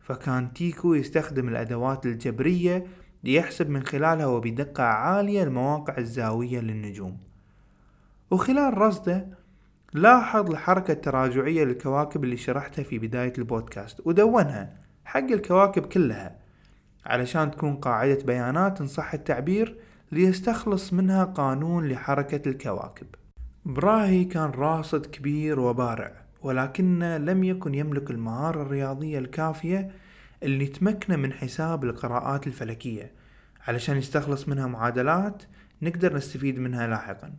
فكان 0.00 0.52
تيكو 0.52 0.94
يستخدم 0.94 1.48
الأدوات 1.48 2.06
الجبرية 2.06 2.86
ليحسب 3.24 3.70
من 3.70 3.82
خلالها 3.82 4.26
وبدقة 4.26 4.82
عالية 4.82 5.42
المواقع 5.42 5.98
الزاوية 5.98 6.60
للنجوم. 6.60 7.18
وخلال 8.30 8.78
رصده 8.78 9.43
لاحظ 9.94 10.50
الحركة 10.50 10.92
التراجعية 10.92 11.64
للكواكب 11.64 12.24
اللي 12.24 12.36
شرحتها 12.36 12.82
في 12.82 12.98
بداية 12.98 13.32
البودكاست 13.38 14.00
ودونها 14.04 14.76
حق 15.04 15.30
الكواكب 15.30 15.86
كلها 15.86 16.36
علشان 17.06 17.50
تكون 17.50 17.76
قاعدة 17.76 18.24
بيانات 18.24 18.80
إن 18.80 18.86
صح 18.86 19.14
التعبير 19.14 19.78
ليستخلص 20.12 20.92
منها 20.92 21.24
قانون 21.24 21.88
لحركة 21.88 22.48
الكواكب. 22.48 23.06
براهي 23.64 24.24
كان 24.24 24.50
راصد 24.50 25.06
كبير 25.06 25.60
وبارع 25.60 26.12
ولكنه 26.42 27.16
لم 27.16 27.44
يكن 27.44 27.74
يملك 27.74 28.10
المهارة 28.10 28.62
الرياضية 28.62 29.18
الكافية 29.18 29.90
اللي 30.42 30.66
تمكنه 30.66 31.16
من 31.16 31.32
حساب 31.32 31.84
القراءات 31.84 32.46
الفلكية. 32.46 33.12
علشان 33.68 33.96
يستخلص 33.96 34.48
منها 34.48 34.66
معادلات 34.66 35.42
نقدر 35.82 36.16
نستفيد 36.16 36.58
منها 36.58 36.86
لاحقا. 36.86 37.32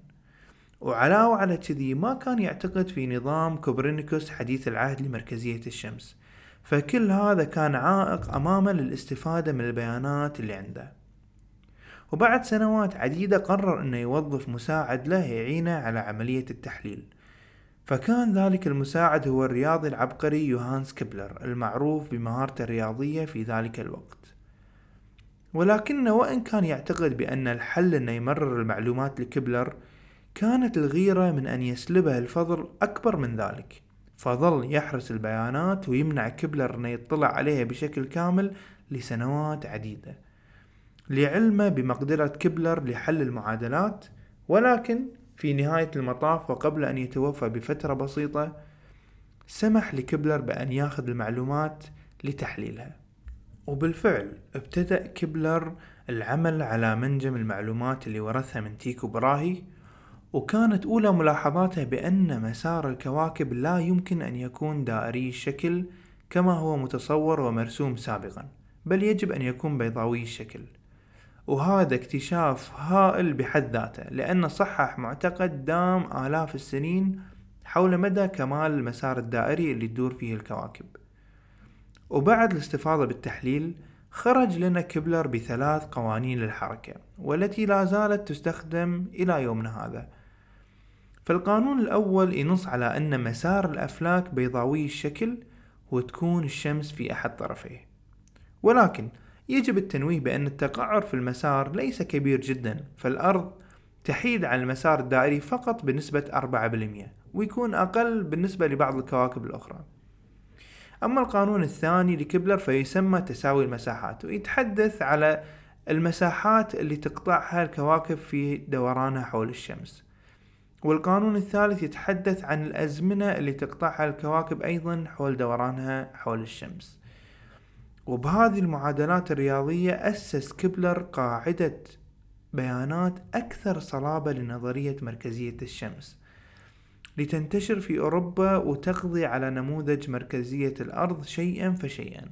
وعلاوة 0.82 1.38
على 1.38 1.58
كذي 1.58 1.94
ما 1.94 2.14
كان 2.14 2.40
يعتقد 2.40 2.88
في 2.88 3.18
نظام 3.18 3.58
كوبرنيكوس 3.58 4.30
حديث 4.30 4.68
العهد 4.68 5.02
لمركزية 5.02 5.62
الشمس 5.68 6.16
فكل 6.66 7.12
هذا 7.12 7.44
كان 7.44 7.76
عائق 7.76 8.34
أمامه 8.36 8.72
للاستفادة 8.72 9.52
من 9.52 9.62
البيانات 9.62 10.40
اللي 10.40 10.54
عنده. 10.54 10.92
وبعد 12.12 12.44
سنوات 12.44 12.96
عديدة 12.96 13.38
قرر 13.38 13.82
أنه 13.82 13.98
يوظف 13.98 14.50
مساعد 14.50 15.08
له 15.08 15.26
يعينه 15.26 15.72
على 15.72 16.00
عملية 16.00 16.46
التحليل. 16.50 17.04
فكان 17.86 18.34
ذلك 18.34 18.68
المساعد 18.68 19.28
هو 19.28 19.46
الرياضي 19.46 19.88
العبقري 19.88 20.46
يوهانس 20.46 20.94
كبلر 20.94 21.38
المعروف 21.42 22.12
بمهارته 22.12 22.64
الرياضية 22.64 23.26
في 23.26 23.44
ذلك 23.44 23.80
الوقت. 23.80 24.36
ولكنه 25.54 26.14
وإن 26.14 26.44
كان 26.44 26.66
يعتقد 26.66 27.18
بأن 27.18 27.48
الحل 27.48 27.96
أنه 27.96 28.12
يمرر 28.12 28.62
المعلومات 28.62 29.20
لكبلر 29.20 29.74
كانت 30.36 30.78
الغيرة 30.78 31.32
من 31.32 31.48
أن 31.48 31.62
يسلبه 31.62 32.18
الفضل 32.18 32.70
أكبر 32.82 33.18
من 33.18 33.36
ذلك. 33.36 33.82
فظل 34.18 34.74
يحرس 34.74 35.12
البيانات 35.12 35.90
ويمنع 35.90 36.30
كبلر 36.30 36.76
أن 36.76 36.86
يطلع 36.86 37.28
عليها 37.28 37.64
بشكل 37.64 38.06
كامل 38.06 38.56
لسنوات 38.92 39.66
عديدة. 39.66 40.18
لعلمه 41.10 41.70
بمقدرة 41.70 42.28
كبلر 42.28 42.84
لحل 42.84 43.22
المعادلات 43.22 44.06
ولكن 44.48 45.06
في 45.38 45.54
نهاية 45.54 45.92
المطاف 45.96 46.50
وقبل 46.50 46.86
أن 46.86 46.98
يتوفى 46.98 47.50
بفترة 47.50 47.94
بسيطة 47.94 48.58
سمح 49.48 49.96
لكبلر 49.96 50.42
بأن 50.42 50.72
ياخذ 50.72 51.10
المعلومات 51.10 51.84
لتحليلها. 52.24 52.96
وبالفعل 53.68 54.38
ابتدأ 54.56 55.08
كبلر 55.08 55.76
العمل 56.10 56.62
على 56.62 56.96
منجم 56.96 57.36
المعلومات 57.36 58.08
اللي 58.08 58.20
ورثها 58.20 58.62
من 58.62 58.78
تيكو 58.78 59.08
براهي 59.08 59.75
وكانت 60.36 60.86
أولى 60.86 61.12
ملاحظاته 61.12 61.84
بأن 61.84 62.42
مسار 62.42 62.90
الكواكب 62.90 63.54
لا 63.54 63.80
يمكن 63.80 64.22
أن 64.22 64.36
يكون 64.36 64.84
دائري 64.84 65.30
الشكل 65.30 65.86
كما 66.30 66.54
هو 66.54 66.78
متصور 66.78 67.40
ومرسوم 67.40 67.96
سابقا 67.96 68.48
بل 68.86 69.04
يجب 69.04 69.32
أن 69.32 69.42
يكون 69.42 69.78
بيضاوي 69.78 70.22
الشكل 70.22 70.60
وهذا 71.48 71.96
اكتشاف 71.96 72.80
هائل 72.80 73.34
بحد 73.34 73.74
ذاته 73.74 74.04
لأنه 74.04 74.48
صحح 74.48 75.00
معتقد 75.00 75.66
دام 75.66 76.26
آلاف 76.26 76.56
السنين 76.56 77.22
حول 77.66 77.98
مدى 77.98 78.28
كمال 78.28 78.72
المسار 78.72 79.18
الدائري 79.18 79.72
اللي 79.72 79.88
تدور 79.88 80.14
فيه 80.14 80.34
الكواكب. 80.34 80.86
وبعد 82.10 82.52
الاستفاضة 82.52 83.06
بالتحليل 83.06 83.76
خرج 84.12 84.58
لنا 84.58 84.82
كبلر 84.82 85.28
بثلاث 85.28 85.86
قوانين 85.86 86.40
للحركة 86.40 86.94
والتي 87.18 87.66
لا 87.66 87.86
زالت 87.86 88.28
تستخدم 88.28 89.06
إلى 89.14 89.44
يومنا 89.44 89.86
هذا. 89.86 90.15
فالقانون 91.26 91.80
الأول 91.80 92.34
ينص 92.34 92.68
على 92.68 92.98
أن 92.98 93.24
مسار 93.24 93.72
الأفلاك 93.72 94.34
بيضاوي 94.34 94.86
الشكل 94.86 95.38
وتكون 95.92 96.44
الشمس 96.44 96.92
في 96.92 97.12
أحد 97.12 97.36
طرفيه. 97.36 97.88
ولكن 98.64 99.10
يجب 99.50 99.78
التنويه 99.78 100.20
بأن 100.20 100.48
التقعر 100.48 101.02
في 101.02 101.14
المسار 101.14 101.76
ليس 101.76 102.02
كبير 102.02 102.42
جدا 102.42 102.86
فالأرض 102.98 103.52
تحيد 104.04 104.46
عن 104.46 104.62
المسار 104.62 105.00
الدائري 105.00 105.40
فقط 105.40 105.86
بنسبة 105.86 106.24
4% 106.34 107.08
ويكون 107.34 107.74
أقل 107.74 108.24
بالنسبة 108.24 108.68
لبعض 108.68 108.96
الكواكب 108.96 109.46
الأخرى. 109.46 109.80
أما 111.04 111.22
القانون 111.22 111.64
الثاني 111.64 112.16
لكبلر 112.16 112.58
فيسمى 112.58 113.22
تساوي 113.22 113.66
المساحات 113.66 114.26
ويتحدث 114.26 115.02
على 115.02 115.44
المساحات 115.90 116.76
اللي 116.76 116.96
تقطعها 116.96 117.64
الكواكب 117.64 118.18
في 118.18 118.58
دورانها 118.58 119.24
حول 119.24 119.50
الشمس. 119.50 120.05
والقانون 120.86 121.36
الثالث 121.36 121.84
يتحدث 121.84 122.44
عن 122.44 122.66
الأزمنة 122.66 123.26
اللي 123.26 123.54
تقطعها 123.54 124.06
الكواكب 124.06 124.62
أيضا 124.62 125.06
حول 125.08 125.38
دورانها 125.38 126.12
حول 126.14 126.42
الشمس. 126.42 127.00
وبهذه 128.06 128.60
المعادلات 128.60 129.32
الرياضية 129.32 129.92
أسس 129.92 130.54
كبلر 130.54 131.00
قاعدة 131.00 131.84
بيانات 132.54 133.20
أكثر 133.34 133.80
صلابة 133.80 134.32
لنظرية 134.32 134.96
مركزية 135.02 135.58
الشمس 135.62 136.20
لتنتشر 137.18 137.80
في 137.80 138.00
أوروبا 138.00 138.56
وتقضي 138.56 139.26
على 139.26 139.50
نموذج 139.50 140.10
مركزية 140.10 140.74
الأرض 140.82 141.24
شيئا 141.24 141.72
فشيئا. 141.72 142.26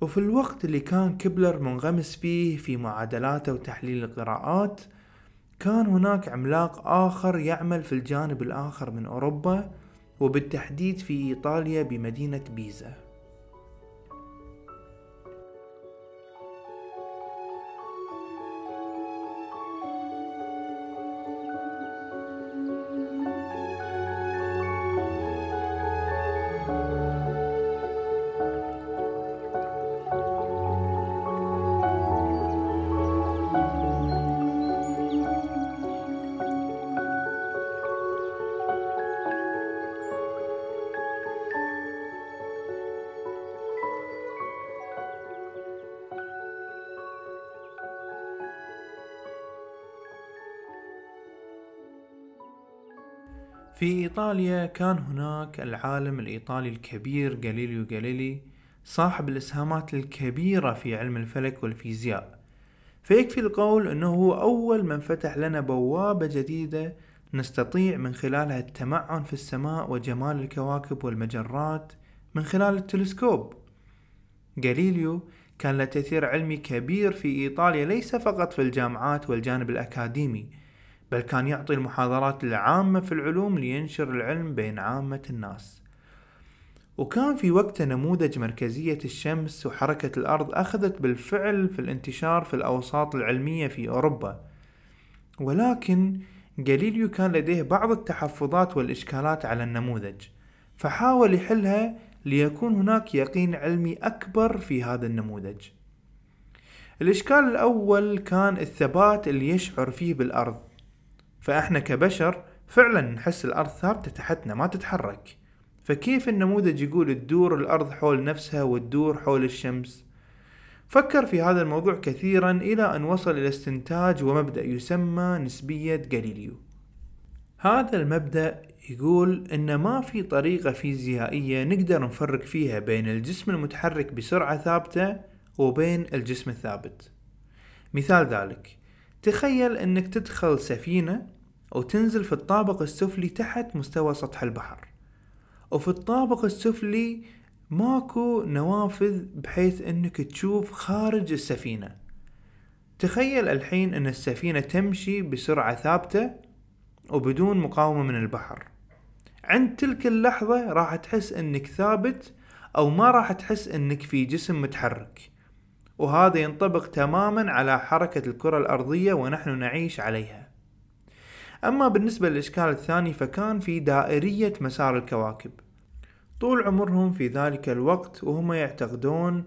وفي 0.00 0.18
الوقت 0.18 0.64
اللي 0.64 0.80
كان 0.80 1.16
كبلر 1.16 1.58
منغمس 1.58 2.16
فيه 2.16 2.56
في 2.56 2.76
معادلاته 2.76 3.52
وتحليل 3.52 4.04
القراءات 4.04 4.80
كان 5.60 5.86
هناك 5.86 6.28
عملاق 6.28 6.86
آخر 6.86 7.38
يعمل 7.38 7.82
في 7.82 7.92
الجانب 7.92 8.42
الآخر 8.42 8.90
من 8.90 9.06
أوروبا 9.06 9.70
وبالتحديد 10.20 10.98
في 10.98 11.28
إيطاليا 11.28 11.82
بمدينة 11.82 12.44
بيزا. 12.54 13.05
في 53.76 53.86
إيطاليا 53.86 54.66
كان 54.66 54.98
هناك 54.98 55.60
العالم 55.60 56.20
الإيطالي 56.20 56.68
الكبير 56.68 57.40
غاليليو 57.44 57.86
غاليلي 57.92 58.40
صاحب 58.84 59.28
الإسهامات 59.28 59.94
الكبيرة 59.94 60.72
في 60.72 60.96
علم 60.96 61.16
الفلك 61.16 61.62
والفيزياء. 61.62 62.38
فيكفي 63.02 63.40
القول 63.40 63.88
أنه 63.88 64.06
هو 64.14 64.40
أول 64.40 64.84
من 64.84 65.00
فتح 65.00 65.36
لنا 65.36 65.60
بوابة 65.60 66.26
جديدة 66.26 66.94
نستطيع 67.34 67.96
من 67.96 68.14
خلالها 68.14 68.58
التمعن 68.58 69.22
في 69.22 69.32
السماء 69.32 69.90
وجمال 69.90 70.40
الكواكب 70.40 71.04
والمجرات 71.04 71.92
من 72.34 72.42
خلال 72.42 72.76
التلسكوب. 72.76 73.54
غاليليو 74.64 75.28
كان 75.58 75.78
له 75.78 75.84
تأثير 75.84 76.24
علمي 76.24 76.56
كبير 76.56 77.12
في 77.12 77.28
إيطاليا 77.28 77.84
ليس 77.84 78.16
فقط 78.16 78.52
في 78.52 78.62
الجامعات 78.62 79.30
والجانب 79.30 79.70
الأكاديمي. 79.70 80.65
بل 81.12 81.20
كان 81.20 81.46
يعطي 81.48 81.74
المحاضرات 81.74 82.44
العامة 82.44 83.00
في 83.00 83.12
العلوم 83.12 83.58
لينشر 83.58 84.10
العلم 84.10 84.54
بين 84.54 84.78
عامة 84.78 85.22
الناس. 85.30 85.82
وكان 86.98 87.36
في 87.36 87.50
وقته 87.50 87.84
نموذج 87.84 88.38
مركزية 88.38 88.98
الشمس 89.04 89.66
وحركة 89.66 90.18
الأرض 90.18 90.50
أخذت 90.54 91.02
بالفعل 91.02 91.68
في 91.68 91.78
الانتشار 91.78 92.44
في 92.44 92.54
الأوساط 92.54 93.14
العلمية 93.14 93.68
في 93.68 93.88
أوروبا. 93.88 94.40
ولكن 95.40 96.20
جاليليو 96.58 97.10
كان 97.10 97.32
لديه 97.32 97.62
بعض 97.62 97.90
التحفظات 97.90 98.76
والإشكالات 98.76 99.44
على 99.44 99.64
النموذج 99.64 100.22
فحاول 100.76 101.34
يحلها 101.34 101.98
ليكون 102.24 102.74
هناك 102.74 103.14
يقين 103.14 103.54
علمي 103.54 103.94
أكبر 103.94 104.58
في 104.58 104.84
هذا 104.84 105.06
النموذج. 105.06 105.60
الإشكال 107.02 107.38
الأول 107.38 108.18
كان 108.18 108.56
الثبات 108.56 109.28
اللي 109.28 109.48
يشعر 109.48 109.90
فيه 109.90 110.14
بالأرض. 110.14 110.65
فاحنا 111.46 111.78
كبشر 111.78 112.42
فعلا 112.66 113.00
نحس 113.00 113.44
الأرض 113.44 113.68
ثابتة 113.68 114.10
تحتنا 114.10 114.54
ما 114.54 114.66
تتحرك. 114.66 115.36
فكيف 115.84 116.28
النموذج 116.28 116.80
يقول 116.80 117.14
تدور 117.14 117.54
الأرض 117.54 117.90
حول 117.90 118.24
نفسها 118.24 118.62
وتدور 118.62 119.18
حول 119.18 119.44
الشمس؟ 119.44 120.04
فكر 120.88 121.26
في 121.26 121.42
هذا 121.42 121.62
الموضوع 121.62 121.94
كثيرا 121.94 122.50
إلى 122.50 122.96
أن 122.96 123.04
وصل 123.04 123.30
إلى 123.30 123.48
استنتاج 123.48 124.22
ومبدأ 124.22 124.64
يسمى 124.64 125.38
نسبية 125.38 126.02
غاليليو. 126.14 126.52
هذا 127.58 127.96
المبدأ 127.96 128.62
يقول 128.90 129.48
إن 129.52 129.74
ما 129.74 130.00
في 130.00 130.22
طريقة 130.22 130.72
فيزيائية 130.72 131.64
نقدر 131.64 132.02
نفرق 132.02 132.42
فيها 132.42 132.78
بين 132.78 133.08
الجسم 133.08 133.50
المتحرك 133.50 134.12
بسرعة 134.12 134.56
ثابتة 134.56 135.16
وبين 135.58 136.06
الجسم 136.14 136.50
الثابت. 136.50 137.10
مثال 137.94 138.26
ذلك 138.26 138.76
تخيل 139.22 139.76
إنك 139.76 140.08
تدخل 140.08 140.58
سفينة 140.58 141.35
وتنزل 141.72 142.24
في 142.24 142.32
الطابق 142.32 142.82
السفلي 142.82 143.28
تحت 143.28 143.76
مستوى 143.76 144.14
سطح 144.14 144.42
البحر. 144.42 144.88
وفي 145.70 145.88
الطابق 145.88 146.44
السفلي 146.44 147.24
ماكو 147.70 148.42
نوافذ 148.42 149.24
بحيث 149.34 149.82
إنك 149.82 150.16
تشوف 150.16 150.72
خارج 150.72 151.32
السفينة. 151.32 151.96
تخيل 152.98 153.48
الحين 153.48 153.94
إن 153.94 154.06
السفينة 154.06 154.60
تمشي 154.60 155.22
بسرعة 155.22 155.74
ثابتة 155.74 156.30
وبدون 157.10 157.58
مقاومة 157.58 158.02
من 158.02 158.14
البحر. 158.16 158.68
عند 159.44 159.76
تلك 159.76 160.06
اللحظة 160.06 160.72
راح 160.72 160.96
تحس 160.96 161.32
إنك 161.32 161.66
ثابت 161.66 162.34
أو 162.76 162.90
ما 162.90 163.10
راح 163.10 163.32
تحس 163.32 163.68
إنك 163.68 164.02
في 164.02 164.24
جسم 164.24 164.62
متحرك. 164.62 165.30
وهذا 165.98 166.38
ينطبق 166.38 166.86
تماما 166.86 167.50
على 167.52 167.78
حركة 167.78 168.28
الكرة 168.28 168.58
الأرضية 168.58 169.12
ونحن 169.12 169.58
نعيش 169.58 170.00
عليها. 170.00 170.45
أما 171.64 171.88
بالنسبة 171.88 172.28
للإشكال 172.28 172.68
الثاني 172.68 173.12
فكان 173.12 173.60
في 173.60 173.80
دائرية 173.80 174.52
مسار 174.60 174.98
الكواكب. 174.98 175.50
طول 176.40 176.62
عمرهم 176.62 177.12
في 177.12 177.28
ذلك 177.28 177.68
الوقت 177.68 178.24
وهم 178.24 178.52
يعتقدون 178.52 179.44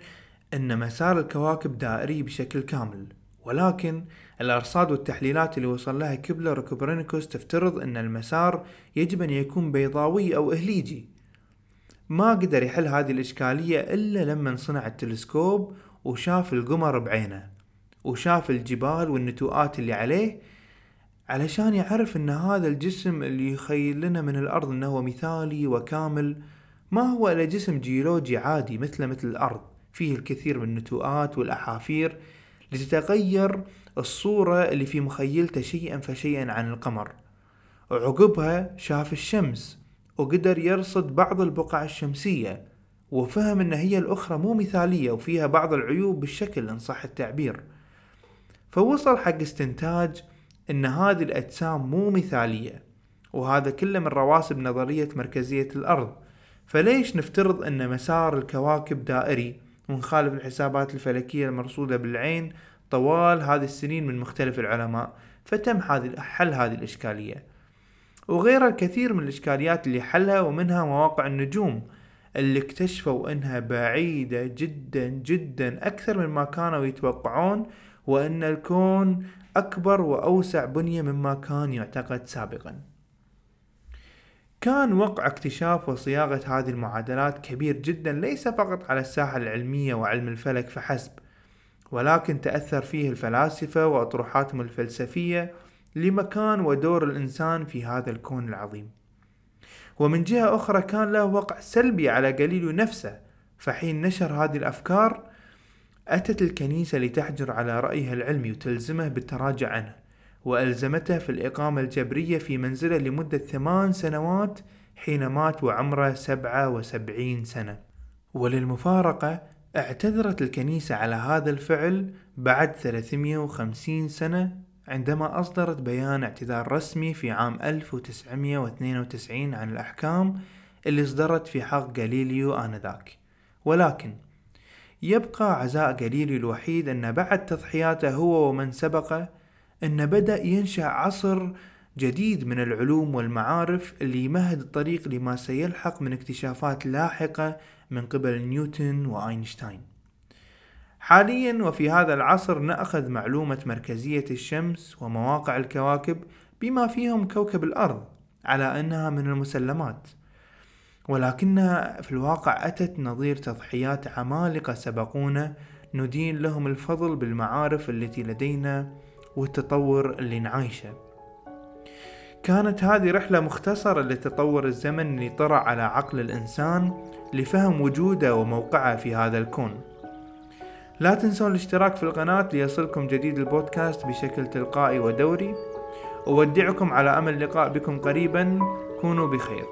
أن 0.54 0.80
مسار 0.80 1.20
الكواكب 1.20 1.78
دائري 1.78 2.24
بشكل 2.24 2.60
كامل 2.60 3.08
ولكن 3.46 4.06
الأرصاد 4.42 4.92
والتحليلات 4.92 5.58
اللي 5.58 5.68
وصل 5.68 6.00
لها 6.00 6.16
كبلر 6.16 6.60
وكوبرنيكوس 6.60 7.28
تفترض 7.28 7.80
أن 7.80 7.98
المسار 7.98 8.66
يجب 8.96 9.22
أن 9.22 9.30
يكون 9.30 9.72
بيضاوي 9.72 10.36
أو 10.36 10.52
إهليجي. 10.54 11.10
ما 12.10 12.32
قدر 12.32 12.64
يحل 12.64 12.88
هذه 12.88 13.12
الإشكالية 13.12 13.80
إلا 13.80 14.34
لما 14.34 14.56
صنع 14.56 14.88
التلسكوب 14.88 15.76
وشاف 16.06 16.54
القمر 16.54 17.00
بعينه 17.00 17.50
وشاف 18.04 18.50
الجبال 18.50 19.10
والنتوءات 19.10 19.80
اللي 19.80 19.94
عليه 19.94 20.40
علشان 21.30 21.74
يعرف 21.74 22.18
إن 22.18 22.30
هذا 22.30 22.68
الجسم 22.68 23.24
اللي 23.24 23.52
يخيل 23.52 24.02
لنا 24.02 24.22
من 24.22 24.36
الأرض 24.36 24.70
إنه 24.70 24.88
هو 24.88 25.02
مثالي 25.02 25.68
وكامل 25.68 26.42
ما 26.92 27.02
هو 27.02 27.30
إلا 27.30 27.46
جسم 27.46 27.80
جيولوجي 27.80 28.38
عادي 28.38 28.78
مثله 28.78 29.06
مثل 29.06 29.28
الأرض. 29.28 29.62
فيه 29.94 30.16
الكثير 30.16 30.60
من 30.60 30.64
النتوءات 30.64 31.38
والأحافير 31.38 32.18
لتتغير 32.72 33.64
الصورة 33.98 34.64
اللي 34.64 34.86
في 34.86 35.02
مخيلته 35.02 35.62
شيئا 35.62 35.98
فشيئا 35.98 36.52
عن 36.52 36.70
القمر. 36.70 37.12
وعقبها 37.92 38.74
شاف 38.78 39.14
الشمس 39.14 39.80
وقدر 40.18 40.60
يرصد 40.60 41.16
بعض 41.16 41.42
البقع 41.42 41.84
الشمسية 41.84 42.66
وفهم 43.12 43.60
إن 43.60 43.74
هي 43.74 43.98
الأخرى 43.98 44.38
مو 44.38 44.54
مثالية 44.54 45.12
وفيها 45.12 45.48
بعض 45.48 45.74
العيوب 45.74 46.20
بالشكل 46.20 46.70
إن 46.70 46.80
صح 46.80 47.04
التعبير. 47.04 47.64
فوصل 48.72 49.18
حق 49.18 49.42
استنتاج 49.42 50.24
إن 50.70 50.86
هذه 50.86 51.24
الأجسام 51.24 51.90
مو 51.90 52.10
مثالية 52.10 52.82
وهذا 53.34 53.72
كله 53.72 54.00
من 54.00 54.08
رواسب 54.08 54.58
نظرية 54.58 55.10
مركزية 55.16 55.68
الأرض. 55.76 56.16
فليش 56.68 57.16
نفترض 57.16 57.64
إن 57.64 57.90
مسار 57.90 58.38
الكواكب 58.38 59.06
دائري 59.06 59.60
ونخالف 59.90 60.34
الحسابات 60.34 60.94
الفلكية 60.94 61.50
المرصودة 61.50 61.98
بالعين 61.98 62.54
طوال 62.92 63.42
هذه 63.42 63.64
السنين 63.64 64.08
من 64.08 64.18
مختلف 64.18 64.60
العلماء؟ 64.60 65.14
فتم 65.46 65.82
حل 66.18 66.54
هذه 66.54 66.74
الإشكالية. 66.74 67.44
وغيرها 68.28 68.68
الكثير 68.68 69.14
من 69.14 69.24
الإشكاليات 69.24 69.88
اللي 69.88 70.02
حلها 70.02 70.42
ومنها 70.42 70.86
مواقع 70.86 71.28
النجوم 71.28 71.88
اللي 72.36 72.60
اكتشفوا 72.60 73.32
إنها 73.32 73.60
بعيدة 73.60 74.44
جدا 74.44 75.08
جدا 75.08 75.88
أكثر 75.88 76.28
مما 76.28 76.44
كانوا 76.44 76.86
يتوقعون 76.86 77.66
وأن 78.10 78.44
الكون 78.44 79.26
أكبر 79.58 80.02
وأوسع 80.02 80.66
بنية 80.66 81.02
مما 81.02 81.34
كان 81.34 81.74
يعتقد 81.74 82.28
سابقا. 82.28 82.82
كان 84.62 84.94
وقع 84.94 85.28
اكتشاف 85.28 85.90
وصياغة 85.90 86.42
هذه 86.46 86.70
المعادلات 86.70 87.46
كبير 87.46 87.78
جدا 87.78 88.12
ليس 88.12 88.48
فقط 88.48 88.90
على 88.90 89.00
الساحة 89.00 89.38
العلمية 89.38 89.94
وعلم 89.94 90.28
الفلك 90.28 90.70
فحسب 90.70 91.12
ولكن 91.92 92.42
تأثر 92.42 92.82
فيه 92.82 93.10
الفلاسفة 93.10 93.88
وأطروحاتهم 93.88 94.62
الفلسفية 94.62 95.54
لمكان 95.96 96.60
ودور 96.60 97.04
الإنسان 97.04 97.66
في 97.66 97.86
هذا 97.86 98.10
الكون 98.10 98.50
العظيم. 98.50 98.92
ومن 100.00 100.24
جهة 100.24 100.56
أخرى 100.56 100.82
كان 100.82 101.12
له 101.12 101.26
وقع 101.26 101.60
سلبي 101.60 102.10
على 102.10 102.34
جاليليو 102.34 102.72
نفسه 102.72 103.20
فحين 103.58 104.02
نشر 104.02 104.34
هذه 104.34 104.58
الأفكار 104.58 105.29
أتت 106.10 106.42
الكنيسة 106.42 106.98
لتحجر 106.98 107.52
على 107.52 107.80
رأيها 107.80 108.14
العلمي 108.14 108.52
وتلزمه 108.52 109.08
بالتراجع 109.08 109.70
عنه 109.70 109.96
وألزمته 110.46 111.18
في 111.18 111.30
الإقامة 111.30 111.82
الجبرية 111.82 112.38
في 112.38 112.58
منزله 112.58 112.98
لمدة 112.98 113.38
ثمان 113.38 113.92
سنوات 113.92 114.60
حين 114.96 115.26
مات 115.26 115.64
وعمره 115.64 116.14
سبعة 116.14 116.70
وسبعين 116.70 117.46
سنة. 117.46 117.80
وللمفارقة 118.34 119.42
اعتذرت 119.78 120.42
الكنيسة 120.42 120.96
على 120.96 121.16
هذا 121.16 121.50
الفعل 121.50 122.14
بعد 122.38 122.72
350 122.72 124.10
سنة 124.10 124.58
عندما 124.88 125.40
أصدرت 125.40 125.82
بيان 125.82 126.24
اعتذار 126.24 126.72
رسمي 126.72 127.14
في 127.14 127.32
عام 127.32 127.60
1992 127.64 129.54
عن 129.54 129.70
الأحكام 129.70 130.40
اللي 130.88 131.06
صدرت 131.06 131.48
في 131.48 131.64
حق 131.64 131.92
جاليليو 131.92 132.54
آنذاك. 132.54 133.18
ولكن 133.66 134.14
يبقى 135.02 135.62
عزاء 135.62 135.92
جاليليو 135.92 136.38
الوحيد 136.38 136.90
أن 136.90 137.12
بعد 137.12 137.46
تضحياته 137.46 138.14
هو 138.14 138.50
ومن 138.50 138.72
سبقه 138.72 139.30
أن 139.84 140.06
بدأ 140.06 140.46
ينشأ 140.46 140.86
عصر 140.86 141.50
جديد 141.98 142.48
من 142.48 142.60
العلوم 142.60 143.16
والمعارف 143.16 143.94
اللي 144.02 144.26
يمهد 144.26 144.60
الطريق 144.60 145.08
لما 145.08 145.36
سيلحق 145.36 146.02
من 146.02 146.14
اكتشافات 146.14 146.86
لاحقة 146.86 147.58
من 147.92 148.06
قبل 148.06 148.42
نيوتن 148.42 149.06
وأينشتاين. 149.06 149.82
حاليا 151.00 151.64
وفي 151.64 151.92
هذا 151.92 152.14
العصر 152.14 152.60
نأخذ 152.60 153.10
معلومة 153.10 153.60
مركزية 153.66 154.26
الشمس 154.32 155.02
ومواقع 155.02 155.58
الكواكب 155.58 156.18
بما 156.62 156.88
فيهم 156.88 157.28
كوكب 157.28 157.64
الأرض 157.64 158.04
على 158.46 158.80
أنها 158.80 159.10
من 159.10 159.28
المسلمات. 159.28 160.08
ولكنها 161.10 162.02
في 162.02 162.12
الواقع 162.12 162.68
أتت 162.68 163.00
نظير 163.00 163.36
تضحيات 163.36 164.20
عمالقة 164.20 164.74
سبقونا 164.74 165.54
ندين 165.94 166.38
لهم 166.38 166.68
الفضل 166.68 167.16
بالمعارف 167.16 167.90
التي 167.90 168.24
لدينا 168.24 168.88
والتطور 169.36 170.10
اللي 170.20 170.40
نعيشه. 170.40 170.90
كانت 172.44 172.84
هذه 172.84 173.12
رحلة 173.12 173.40
مختصرة 173.40 174.02
لتطور 174.02 174.66
الزمن 174.66 175.18
اللي 175.18 175.30
طرأ 175.30 175.58
على 175.58 175.82
عقل 175.82 176.20
الإنسان 176.20 176.94
لفهم 177.34 177.82
وجوده 177.82 178.36
وموقعه 178.36 178.96
في 178.96 179.16
هذا 179.16 179.38
الكون. 179.38 179.82
لا 181.00 181.16
تنسون 181.16 181.52
الاشتراك 181.52 181.96
في 181.96 182.04
القناة 182.04 182.50
ليصلكم 182.54 183.08
جديد 183.08 183.38
البودكاست 183.40 184.06
بشكل 184.06 184.48
تلقائي 184.48 185.00
ودوري. 185.00 185.56
أودعكم 186.28 186.94
على 186.94 187.10
أمل 187.10 187.34
اللقاء 187.34 187.70
بكم 187.70 188.00
قريبا. 188.00 188.60
كونوا 189.02 189.28
بخير. 189.28 189.66